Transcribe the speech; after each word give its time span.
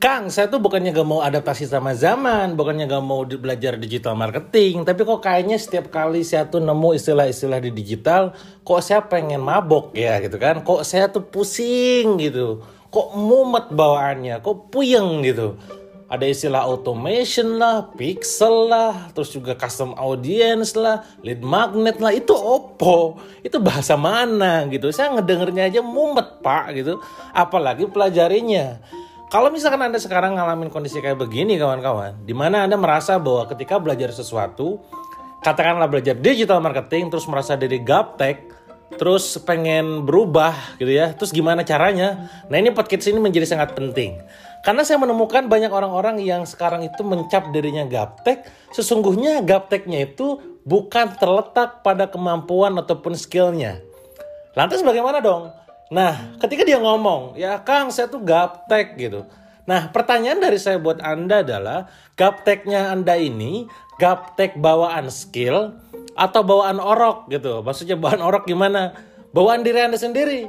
Kang, 0.00 0.32
saya 0.32 0.48
tuh 0.48 0.64
bukannya 0.64 0.96
gak 0.96 1.04
mau 1.04 1.20
adaptasi 1.20 1.68
sama 1.68 1.92
zaman, 1.92 2.56
bukannya 2.56 2.88
gak 2.88 3.04
mau 3.04 3.20
belajar 3.20 3.76
digital 3.76 4.16
marketing, 4.16 4.80
tapi 4.88 5.04
kok 5.04 5.20
kayaknya 5.20 5.60
setiap 5.60 5.92
kali 5.92 6.24
saya 6.24 6.48
tuh 6.48 6.56
nemu 6.56 6.96
istilah-istilah 6.96 7.60
di 7.60 7.68
digital, 7.68 8.32
kok 8.64 8.80
saya 8.80 9.04
pengen 9.04 9.44
mabok 9.44 9.92
ya 9.92 10.16
gitu 10.24 10.40
kan, 10.40 10.64
kok 10.64 10.88
saya 10.88 11.12
tuh 11.12 11.28
pusing 11.28 12.16
gitu, 12.16 12.64
kok 12.88 13.12
mumet 13.12 13.68
bawaannya, 13.68 14.40
kok 14.40 14.72
puyeng 14.72 15.20
gitu. 15.20 15.60
Ada 16.08 16.26
istilah 16.26 16.64
automation 16.64 17.60
lah, 17.60 17.92
pixel 17.92 18.72
lah, 18.72 19.12
terus 19.12 19.36
juga 19.36 19.52
custom 19.52 19.92
audience 20.00 20.80
lah, 20.80 21.04
lead 21.20 21.44
magnet 21.44 22.00
lah, 22.00 22.16
itu 22.16 22.32
opo, 22.32 23.20
itu 23.44 23.60
bahasa 23.60 24.00
mana 24.00 24.64
gitu. 24.72 24.88
Saya 24.96 25.12
ngedengernya 25.12 25.68
aja 25.68 25.80
mumet 25.84 26.40
pak 26.40 26.72
gitu, 26.72 27.04
apalagi 27.36 27.84
pelajarinya. 27.84 28.80
Kalau 29.30 29.46
misalkan 29.46 29.78
Anda 29.78 30.02
sekarang 30.02 30.34
ngalamin 30.34 30.74
kondisi 30.74 30.98
kayak 30.98 31.22
begini 31.22 31.54
kawan-kawan, 31.54 32.26
di 32.26 32.34
mana 32.34 32.66
Anda 32.66 32.74
merasa 32.74 33.14
bahwa 33.22 33.46
ketika 33.46 33.78
belajar 33.78 34.10
sesuatu, 34.10 34.82
katakanlah 35.46 35.86
belajar 35.86 36.18
digital 36.18 36.58
marketing, 36.58 37.14
terus 37.14 37.30
merasa 37.30 37.54
diri 37.54 37.78
gaptek, 37.78 38.50
terus 38.98 39.38
pengen 39.46 40.02
berubah 40.02 40.74
gitu 40.82 40.90
ya, 40.90 41.14
terus 41.14 41.30
gimana 41.30 41.62
caranya? 41.62 42.26
Nah 42.50 42.58
ini 42.58 42.74
podcast 42.74 43.06
ini 43.06 43.22
menjadi 43.22 43.46
sangat 43.46 43.78
penting. 43.78 44.18
Karena 44.66 44.82
saya 44.82 44.98
menemukan 44.98 45.46
banyak 45.46 45.70
orang-orang 45.70 46.18
yang 46.26 46.42
sekarang 46.42 46.82
itu 46.82 47.06
mencap 47.06 47.54
dirinya 47.54 47.86
gaptek, 47.86 48.42
sesungguhnya 48.74 49.46
gapteknya 49.46 50.10
itu 50.10 50.42
bukan 50.66 51.14
terletak 51.22 51.86
pada 51.86 52.10
kemampuan 52.10 52.74
ataupun 52.82 53.14
skillnya. 53.14 53.78
Lantas 54.58 54.82
bagaimana 54.82 55.22
dong? 55.22 55.54
Nah, 55.90 56.38
ketika 56.38 56.62
dia 56.62 56.78
ngomong, 56.78 57.34
ya 57.34 57.58
Kang, 57.66 57.90
saya 57.90 58.06
tuh 58.06 58.22
gaptek 58.22 58.94
gitu. 58.94 59.26
Nah, 59.66 59.90
pertanyaan 59.90 60.38
dari 60.38 60.58
saya 60.58 60.78
buat 60.78 61.02
Anda 61.02 61.42
adalah, 61.42 61.90
gapteknya 62.14 62.94
Anda 62.94 63.18
ini, 63.18 63.66
gaptek 63.98 64.54
bawaan 64.54 65.10
skill 65.10 65.74
atau 66.14 66.46
bawaan 66.46 66.78
orok 66.78 67.26
gitu. 67.34 67.66
Maksudnya 67.66 67.98
bawaan 67.98 68.22
orok 68.22 68.46
gimana? 68.46 68.94
Bawaan 69.34 69.66
diri 69.66 69.82
Anda 69.82 69.98
sendiri. 69.98 70.46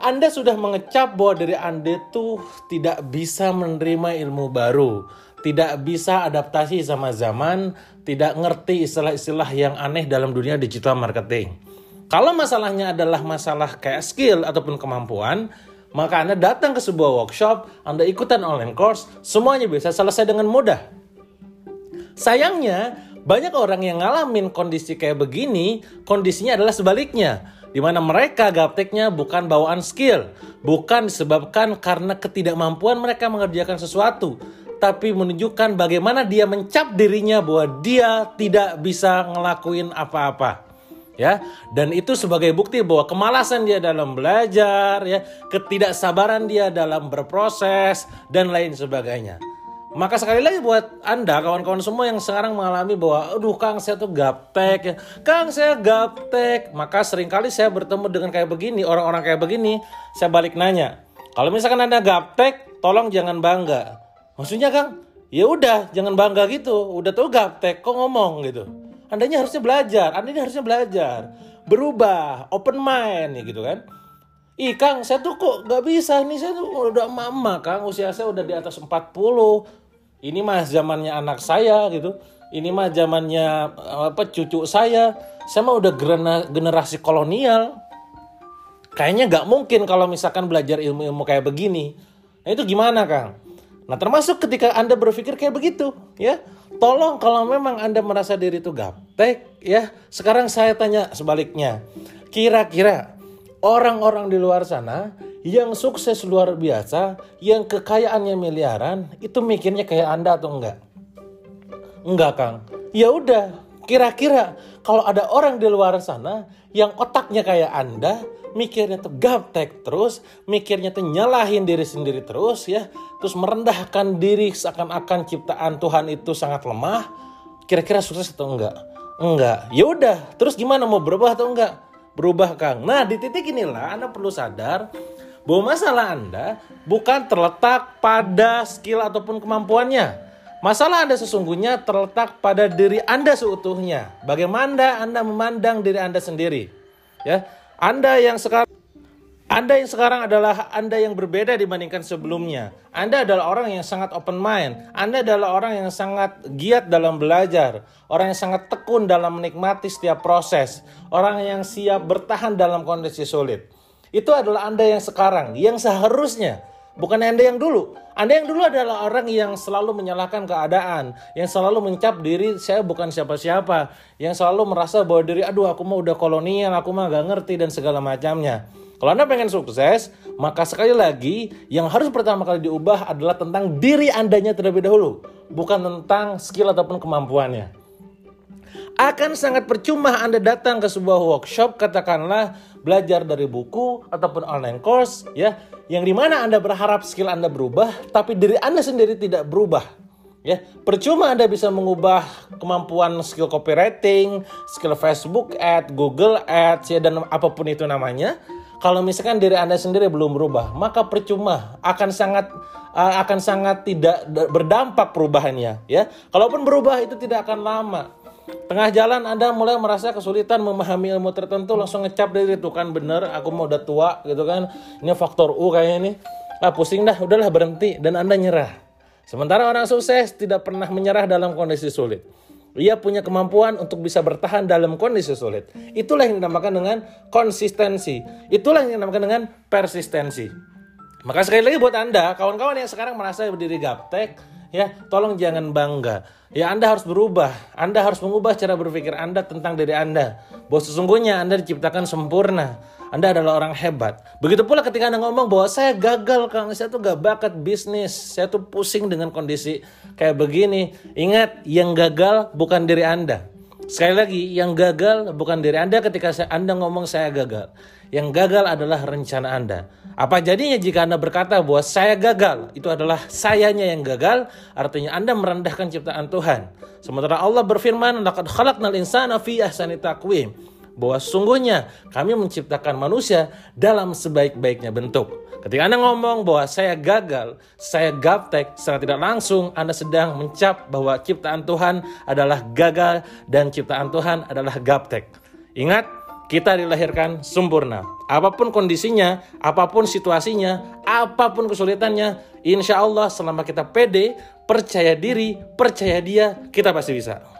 Anda 0.00 0.28
sudah 0.28 0.56
mengecap 0.56 1.16
bahwa 1.16 1.32
diri 1.36 1.56
Anda 1.56 1.96
tuh 2.12 2.44
tidak 2.68 3.08
bisa 3.08 3.52
menerima 3.56 4.20
ilmu 4.20 4.52
baru, 4.52 5.08
tidak 5.40 5.80
bisa 5.80 6.24
adaptasi 6.28 6.84
sama 6.84 7.12
zaman, 7.12 7.72
tidak 8.04 8.36
ngerti 8.36 8.84
istilah-istilah 8.84 9.48
yang 9.52 9.74
aneh 9.80 10.04
dalam 10.08 10.32
dunia 10.32 10.60
digital 10.60 10.96
marketing. 10.96 11.73
Kalau 12.14 12.30
masalahnya 12.30 12.94
adalah 12.94 13.26
masalah 13.26 13.74
kayak 13.74 14.06
skill 14.06 14.46
ataupun 14.46 14.78
kemampuan, 14.78 15.50
maka 15.90 16.22
Anda 16.22 16.38
datang 16.38 16.70
ke 16.70 16.78
sebuah 16.78 17.10
workshop, 17.10 17.66
Anda 17.82 18.06
ikutan 18.06 18.46
online 18.46 18.70
course, 18.78 19.10
semuanya 19.26 19.66
bisa 19.66 19.90
selesai 19.90 20.22
dengan 20.22 20.46
mudah. 20.46 20.78
Sayangnya, 22.14 22.94
banyak 23.26 23.50
orang 23.50 23.82
yang 23.82 23.98
ngalamin 23.98 24.54
kondisi 24.54 24.94
kayak 24.94 25.26
begini, 25.26 25.82
kondisinya 26.06 26.54
adalah 26.54 26.70
sebaliknya. 26.70 27.50
Di 27.74 27.82
mana 27.82 27.98
mereka 27.98 28.54
gapteknya 28.54 29.10
bukan 29.10 29.50
bawaan 29.50 29.82
skill, 29.82 30.30
bukan 30.62 31.10
disebabkan 31.10 31.74
karena 31.82 32.14
ketidakmampuan 32.14 32.94
mereka 33.02 33.26
mengerjakan 33.26 33.82
sesuatu, 33.82 34.38
tapi 34.78 35.10
menunjukkan 35.10 35.74
bagaimana 35.74 36.22
dia 36.22 36.46
mencap 36.46 36.94
dirinya 36.94 37.42
bahwa 37.42 37.82
dia 37.82 38.30
tidak 38.38 38.78
bisa 38.86 39.34
ngelakuin 39.34 39.90
apa-apa 39.90 40.73
ya 41.14 41.42
dan 41.70 41.94
itu 41.94 42.18
sebagai 42.18 42.50
bukti 42.54 42.82
bahwa 42.82 43.06
kemalasan 43.06 43.66
dia 43.66 43.78
dalam 43.78 44.18
belajar 44.18 45.02
ya 45.06 45.22
ketidaksabaran 45.50 46.46
dia 46.50 46.70
dalam 46.70 47.10
berproses 47.10 48.06
dan 48.30 48.50
lain 48.50 48.74
sebagainya. 48.74 49.38
Maka 49.94 50.18
sekali 50.18 50.42
lagi 50.42 50.58
buat 50.58 51.06
anda 51.06 51.38
kawan-kawan 51.38 51.78
semua 51.78 52.10
yang 52.10 52.18
sekarang 52.18 52.58
mengalami 52.58 52.98
bahwa 52.98 53.38
aduh 53.38 53.54
kang 53.54 53.78
saya 53.78 53.94
tuh 53.94 54.10
gaptek 54.10 54.80
ya. 54.82 54.94
Kang 55.22 55.54
saya 55.54 55.78
gaptek. 55.78 56.74
Maka 56.74 57.06
sering 57.06 57.30
kali 57.30 57.46
saya 57.46 57.70
bertemu 57.70 58.10
dengan 58.10 58.34
kayak 58.34 58.50
begini 58.50 58.82
orang-orang 58.82 59.22
kayak 59.22 59.38
begini 59.38 59.78
saya 60.18 60.34
balik 60.34 60.58
nanya 60.58 60.98
kalau 61.38 61.54
misalkan 61.54 61.82
anda 61.82 62.02
gaptek 62.02 62.82
tolong 62.82 63.10
jangan 63.14 63.38
bangga. 63.38 64.02
Maksudnya 64.34 64.74
kang? 64.74 65.06
Ya 65.30 65.46
udah 65.46 65.90
jangan 65.94 66.18
bangga 66.18 66.50
gitu. 66.50 66.74
Udah 66.94 67.14
tuh 67.14 67.30
gaptek 67.30 67.82
kok 67.82 67.94
ngomong? 67.94 68.42
Gitu 68.50 68.66
Andanya 69.12 69.44
harusnya 69.44 69.60
belajar, 69.60 70.08
Andanya 70.16 70.44
harusnya 70.44 70.64
belajar, 70.64 71.18
berubah, 71.68 72.48
open 72.52 72.76
mind 72.80 73.40
ya 73.40 73.42
gitu 73.44 73.60
kan. 73.64 73.84
Ih 74.54 74.78
Kang, 74.78 75.02
saya 75.02 75.18
tuh 75.18 75.34
kok 75.34 75.66
gak 75.66 75.82
bisa 75.82 76.22
nih, 76.22 76.38
saya 76.38 76.54
tuh 76.54 76.70
udah 76.94 77.10
mama 77.10 77.58
Kang, 77.58 77.82
usia 77.82 78.14
saya 78.14 78.30
udah 78.30 78.46
di 78.46 78.54
atas 78.54 78.78
40. 78.78 78.86
Ini 80.22 80.40
mah 80.40 80.62
zamannya 80.62 81.10
anak 81.10 81.42
saya 81.42 81.90
gitu. 81.90 82.14
Ini 82.54 82.70
mah 82.70 82.94
zamannya 82.94 83.74
apa 84.08 84.30
cucu 84.30 84.62
saya. 84.62 85.18
Saya 85.50 85.66
mah 85.66 85.74
udah 85.74 85.92
generasi 86.48 87.02
kolonial. 87.02 87.82
Kayaknya 88.94 89.26
gak 89.26 89.44
mungkin 89.50 89.90
kalau 89.90 90.06
misalkan 90.06 90.46
belajar 90.46 90.78
ilmu-ilmu 90.78 91.26
kayak 91.26 91.44
begini. 91.44 91.98
Nah 92.46 92.54
itu 92.54 92.62
gimana 92.62 93.04
Kang? 93.10 93.34
Nah 93.90 93.98
termasuk 93.98 94.38
ketika 94.38 94.70
Anda 94.72 94.94
berpikir 94.94 95.34
kayak 95.34 95.50
begitu 95.50 95.92
ya. 96.14 96.38
Tolong 96.78 97.22
kalau 97.22 97.46
memang 97.46 97.78
Anda 97.78 98.02
merasa 98.02 98.34
diri 98.34 98.58
itu 98.58 98.74
gaptek 98.74 99.60
ya. 99.62 99.94
Sekarang 100.10 100.50
saya 100.50 100.74
tanya 100.74 101.10
sebaliknya. 101.14 101.80
Kira-kira 102.34 103.14
orang-orang 103.64 104.28
di 104.28 104.36
luar 104.36 104.66
sana 104.66 105.14
yang 105.44 105.76
sukses 105.76 106.24
luar 106.24 106.56
biasa, 106.56 107.20
yang 107.44 107.68
kekayaannya 107.68 108.34
miliaran, 108.34 109.12
itu 109.20 109.44
mikirnya 109.44 109.84
kayak 109.84 110.08
Anda 110.08 110.40
atau 110.40 110.56
enggak? 110.56 110.80
Enggak, 112.04 112.32
Kang. 112.36 112.56
Ya 112.96 113.12
udah, 113.12 113.52
kira-kira 113.84 114.58
kalau 114.82 115.04
ada 115.04 115.28
orang 115.30 115.60
di 115.60 115.68
luar 115.68 115.96
sana 116.00 116.48
yang 116.74 116.92
otaknya 116.98 117.46
kayak 117.46 117.70
Anda, 117.70 118.20
mikirnya 118.58 118.98
tuh 118.98 119.14
gaptek 119.14 119.86
terus, 119.86 120.24
mikirnya 120.48 120.90
tuh 120.90 121.06
nyalahin 121.06 121.62
diri 121.62 121.86
sendiri 121.86 122.24
terus 122.26 122.66
ya, 122.66 122.90
terus 123.22 123.38
merendahkan 123.38 124.18
diri 124.18 124.50
seakan-akan 124.50 125.28
ciptaan 125.28 125.78
Tuhan 125.78 126.10
itu 126.10 126.34
sangat 126.34 126.66
lemah, 126.66 127.06
kira-kira 127.70 128.02
sukses 128.02 128.34
atau 128.34 128.58
enggak? 128.58 128.74
Enggak. 129.22 129.70
Ya 129.70 129.84
udah, 129.86 130.18
terus 130.34 130.58
gimana 130.58 130.82
mau 130.88 130.98
berubah 130.98 131.38
atau 131.38 131.54
enggak? 131.54 131.78
Berubah, 132.14 132.54
Kang. 132.54 132.86
Nah, 132.86 133.02
di 133.02 133.18
titik 133.18 133.50
inilah 133.50 133.98
Anda 133.98 134.06
perlu 134.06 134.30
sadar 134.30 134.90
bahwa 135.42 135.74
masalah 135.74 136.14
Anda 136.14 136.46
bukan 136.86 137.26
terletak 137.26 137.98
pada 137.98 138.62
skill 138.62 139.02
ataupun 139.02 139.42
kemampuannya. 139.42 140.23
Masalah 140.64 141.04
Anda 141.04 141.20
sesungguhnya 141.20 141.84
terletak 141.84 142.40
pada 142.40 142.72
diri 142.72 142.96
Anda 143.04 143.36
seutuhnya. 143.36 144.16
Bagaimana 144.24 145.04
Anda 145.04 145.20
memandang 145.20 145.84
diri 145.84 146.00
Anda 146.00 146.24
sendiri. 146.24 146.72
Ya, 147.20 147.44
Anda 147.76 148.16
yang 148.16 148.40
sekarang 148.40 148.64
anda 149.44 149.76
yang 149.76 149.84
sekarang 149.86 150.24
adalah 150.24 150.72
Anda 150.72 150.96
yang 150.96 151.12
berbeda 151.12 151.60
dibandingkan 151.60 152.00
sebelumnya. 152.00 152.72
Anda 152.96 153.28
adalah 153.28 153.52
orang 153.52 153.76
yang 153.76 153.84
sangat 153.84 154.16
open 154.16 154.40
mind. 154.40 154.88
Anda 154.96 155.20
adalah 155.20 155.52
orang 155.52 155.84
yang 155.84 155.92
sangat 155.92 156.48
giat 156.56 156.88
dalam 156.88 157.20
belajar. 157.20 157.84
Orang 158.08 158.32
yang 158.32 158.40
sangat 158.40 158.72
tekun 158.72 159.04
dalam 159.04 159.36
menikmati 159.36 159.92
setiap 159.92 160.24
proses. 160.24 160.80
Orang 161.12 161.44
yang 161.44 161.60
siap 161.60 162.08
bertahan 162.08 162.56
dalam 162.56 162.88
kondisi 162.88 163.28
sulit. 163.28 163.68
Itu 164.16 164.32
adalah 164.32 164.64
Anda 164.64 164.88
yang 164.88 165.04
sekarang, 165.04 165.60
yang 165.60 165.76
seharusnya. 165.76 166.64
Bukan 166.94 167.18
Anda 167.18 167.50
yang 167.50 167.58
dulu. 167.58 167.98
Anda 168.14 168.38
yang 168.38 168.46
dulu 168.46 168.62
adalah 168.62 169.10
orang 169.10 169.26
yang 169.26 169.58
selalu 169.58 169.98
menyalahkan 169.98 170.46
keadaan. 170.46 171.18
Yang 171.34 171.58
selalu 171.58 171.90
mencap 171.90 172.22
diri, 172.22 172.54
saya 172.62 172.86
bukan 172.86 173.10
siapa-siapa. 173.10 173.90
Yang 174.22 174.38
selalu 174.38 174.62
merasa 174.70 175.02
bahwa 175.02 175.26
diri, 175.26 175.42
aduh 175.42 175.66
aku 175.66 175.82
mah 175.82 175.98
udah 175.98 176.14
kolonial, 176.14 176.70
aku 176.78 176.94
mah 176.94 177.10
gak 177.10 177.26
ngerti 177.26 177.58
dan 177.58 177.74
segala 177.74 177.98
macamnya. 177.98 178.70
Kalau 179.02 179.10
Anda 179.10 179.26
pengen 179.26 179.50
sukses, 179.50 180.14
maka 180.38 180.62
sekali 180.62 180.94
lagi 180.94 181.50
yang 181.66 181.90
harus 181.90 182.14
pertama 182.14 182.46
kali 182.46 182.62
diubah 182.62 183.10
adalah 183.10 183.34
tentang 183.34 183.82
diri 183.82 184.06
Andanya 184.14 184.54
terlebih 184.54 184.86
dahulu, 184.86 185.18
bukan 185.50 185.82
tentang 185.82 186.38
skill 186.38 186.70
ataupun 186.70 187.02
kemampuannya. 187.02 187.83
Akan 188.94 189.34
sangat 189.34 189.66
percuma 189.66 190.22
Anda 190.22 190.38
datang 190.38 190.78
ke 190.78 190.86
sebuah 190.86 191.18
workshop, 191.18 191.82
katakanlah 191.82 192.54
belajar 192.86 193.26
dari 193.26 193.50
buku 193.50 194.06
ataupun 194.06 194.46
online 194.46 194.78
course, 194.78 195.26
ya, 195.34 195.58
yang 195.90 196.06
di 196.06 196.14
mana 196.14 196.46
Anda 196.46 196.62
berharap 196.62 197.02
skill 197.02 197.26
Anda 197.26 197.50
berubah, 197.50 197.90
tapi 198.14 198.38
diri 198.38 198.54
Anda 198.62 198.86
sendiri 198.86 199.18
tidak 199.18 199.50
berubah. 199.50 199.82
Ya, 200.46 200.62
percuma 200.86 201.34
Anda 201.34 201.50
bisa 201.50 201.74
mengubah 201.74 202.22
kemampuan 202.62 203.18
skill 203.26 203.50
copywriting, 203.50 204.46
skill 204.70 204.94
Facebook 204.94 205.58
Ads, 205.58 205.90
Google 205.96 206.38
Ads 206.46 206.94
ya 206.94 207.02
dan 207.02 207.18
apa 207.26 207.50
pun 207.50 207.66
itu 207.66 207.82
namanya. 207.90 208.38
Kalau 208.78 209.02
misalkan 209.02 209.42
diri 209.42 209.58
Anda 209.58 209.74
sendiri 209.74 210.06
belum 210.06 210.38
berubah, 210.38 210.70
maka 210.70 211.02
percuma 211.08 211.82
akan 211.82 212.14
sangat 212.14 212.46
uh, 212.94 213.14
akan 213.26 213.38
sangat 213.42 213.88
tidak 213.88 214.22
berdampak 214.30 215.10
perubahannya, 215.10 215.82
ya. 215.90 216.06
Kalaupun 216.30 216.62
berubah 216.62 217.02
itu 217.02 217.18
tidak 217.18 217.48
akan 217.48 217.58
lama. 217.64 218.02
Tengah 218.64 218.88
jalan 218.90 219.22
Anda 219.28 219.52
mulai 219.52 219.76
merasa 219.76 220.10
kesulitan 220.10 220.64
memahami 220.64 221.12
ilmu 221.14 221.30
tertentu 221.36 221.76
langsung 221.76 222.02
ngecap 222.02 222.32
dari 222.32 222.56
itu 222.56 222.70
kan 222.72 222.90
bener 222.90 223.28
aku 223.28 223.52
mau 223.52 223.68
udah 223.68 223.82
tua 223.84 224.24
gitu 224.24 224.42
kan. 224.48 224.72
Ini 225.04 225.12
faktor 225.12 225.52
U 225.52 225.68
kayaknya 225.74 225.96
ini. 226.00 226.12
Ah 226.64 226.72
pusing 226.72 227.04
dah, 227.04 227.18
udahlah 227.20 227.52
berhenti 227.52 228.00
dan 228.00 228.16
Anda 228.16 228.40
nyerah. 228.40 228.72
Sementara 229.28 229.68
orang 229.68 229.84
sukses 229.84 230.32
tidak 230.36 230.64
pernah 230.64 230.88
menyerah 230.88 231.28
dalam 231.28 231.52
kondisi 231.52 231.92
sulit. 231.92 232.24
Ia 232.74 232.98
punya 232.98 233.22
kemampuan 233.22 233.78
untuk 233.78 234.02
bisa 234.02 234.18
bertahan 234.18 234.66
dalam 234.66 234.98
kondisi 234.98 235.38
sulit. 235.38 235.70
Itulah 235.94 236.26
yang 236.26 236.42
dinamakan 236.42 236.72
dengan 236.74 236.96
konsistensi. 237.30 238.18
Itulah 238.50 238.82
yang 238.82 238.98
dinamakan 238.98 239.22
dengan 239.30 239.42
persistensi. 239.70 240.50
Maka 241.24 241.40
sekali 241.46 241.64
lagi 241.64 241.78
buat 241.80 241.94
Anda, 241.96 242.36
kawan-kawan 242.36 242.76
yang 242.76 242.90
sekarang 242.90 243.14
merasa 243.16 243.46
berdiri 243.48 243.80
gaptek, 243.80 244.36
ya 244.74 244.90
tolong 245.06 245.38
jangan 245.38 245.70
bangga. 245.70 246.26
Ya 246.50 246.74
Anda 246.74 246.90
harus 246.90 247.06
berubah. 247.06 247.54
Anda 247.78 248.02
harus 248.02 248.18
mengubah 248.18 248.58
cara 248.58 248.74
berpikir 248.74 249.14
Anda 249.14 249.46
tentang 249.46 249.78
diri 249.78 249.94
Anda. 249.94 250.42
Bahwa 250.66 250.82
sesungguhnya 250.82 251.38
Anda 251.38 251.62
diciptakan 251.62 252.10
sempurna. 252.10 252.82
Anda 253.14 253.30
adalah 253.30 253.62
orang 253.62 253.78
hebat. 253.78 254.18
Begitu 254.42 254.66
pula 254.66 254.82
ketika 254.82 255.06
Anda 255.06 255.22
ngomong 255.22 255.46
bahwa 255.46 255.70
saya 255.70 255.94
gagal 255.94 256.50
Kang, 256.50 256.74
saya 256.74 256.90
tuh 256.90 256.98
gak 256.98 257.22
bakat 257.22 257.54
bisnis, 257.62 258.10
saya 258.10 258.50
tuh 258.50 258.66
pusing 258.66 259.06
dengan 259.06 259.30
kondisi 259.30 259.86
kayak 260.18 260.34
begini. 260.34 260.98
Ingat, 261.14 261.62
yang 261.62 261.94
gagal 261.94 262.50
bukan 262.58 262.90
diri 262.90 263.06
Anda. 263.06 263.53
Sekali 263.84 264.14
lagi, 264.16 264.42
yang 264.52 264.72
gagal 264.72 265.32
bukan 265.36 265.60
diri 265.60 265.76
Anda 265.76 266.00
ketika 266.00 266.32
Anda 266.48 266.72
ngomong 266.76 267.04
saya 267.04 267.28
gagal. 267.28 267.68
Yang 268.08 268.28
gagal 268.32 268.64
adalah 268.64 269.00
rencana 269.04 269.58
Anda. 269.58 269.90
Apa 270.14 270.38
jadinya 270.38 270.78
jika 270.78 271.02
Anda 271.04 271.18
berkata 271.18 271.58
bahwa 271.58 271.82
saya 271.82 272.14
gagal, 272.14 272.70
itu 272.78 272.86
adalah 272.86 273.18
sayanya 273.26 273.90
yang 273.90 274.06
gagal, 274.06 274.46
artinya 274.72 275.12
Anda 275.12 275.34
merendahkan 275.34 275.90
ciptaan 275.90 276.30
Tuhan. 276.30 276.70
Sementara 277.02 277.42
Allah 277.42 277.66
berfirman, 277.66 278.22
"Laqad 278.22 278.48
khalaqnal 278.48 278.94
insana 278.96 279.36
fi 279.42 279.60
ahsani 279.60 279.98
taqwim." 279.98 280.73
Bahwa 280.94 281.18
sungguhnya 281.18 281.90
kami 282.14 282.34
menciptakan 282.38 282.98
manusia 282.98 283.50
dalam 283.74 284.14
sebaik-baiknya 284.14 284.94
bentuk. 284.94 285.44
Ketika 285.64 285.88
Anda 285.88 285.96
ngomong 285.96 286.44
bahwa 286.44 286.68
saya 286.68 286.92
gagal, 286.92 287.56
saya 287.80 288.12
gaptek, 288.12 288.76
secara 288.76 289.00
tidak 289.00 289.16
langsung 289.16 289.72
Anda 289.72 289.96
sedang 289.96 290.36
mencap 290.36 290.92
bahwa 290.92 291.16
ciptaan 291.24 291.64
Tuhan 291.64 292.04
adalah 292.28 292.60
gagal 292.76 293.24
dan 293.48 293.72
ciptaan 293.72 294.12
Tuhan 294.12 294.44
adalah 294.44 294.76
gaptek. 294.76 295.32
Ingat, 295.72 296.04
kita 296.52 296.76
dilahirkan 296.76 297.40
sempurna. 297.40 298.04
Apa 298.28 298.52
pun 298.52 298.68
kondisinya, 298.68 299.40
apa 299.64 299.88
pun 299.88 300.04
situasinya, 300.04 301.00
apa 301.08 301.56
pun 301.56 301.64
kesulitannya, 301.64 302.60
insya 302.60 303.00
Allah 303.00 303.32
selama 303.32 303.64
kita 303.64 303.88
pede, 303.88 304.36
percaya 304.68 305.16
diri, 305.16 305.56
percaya 305.80 306.20
dia, 306.20 306.60
kita 306.68 306.92
pasti 306.92 307.16
bisa. 307.16 307.53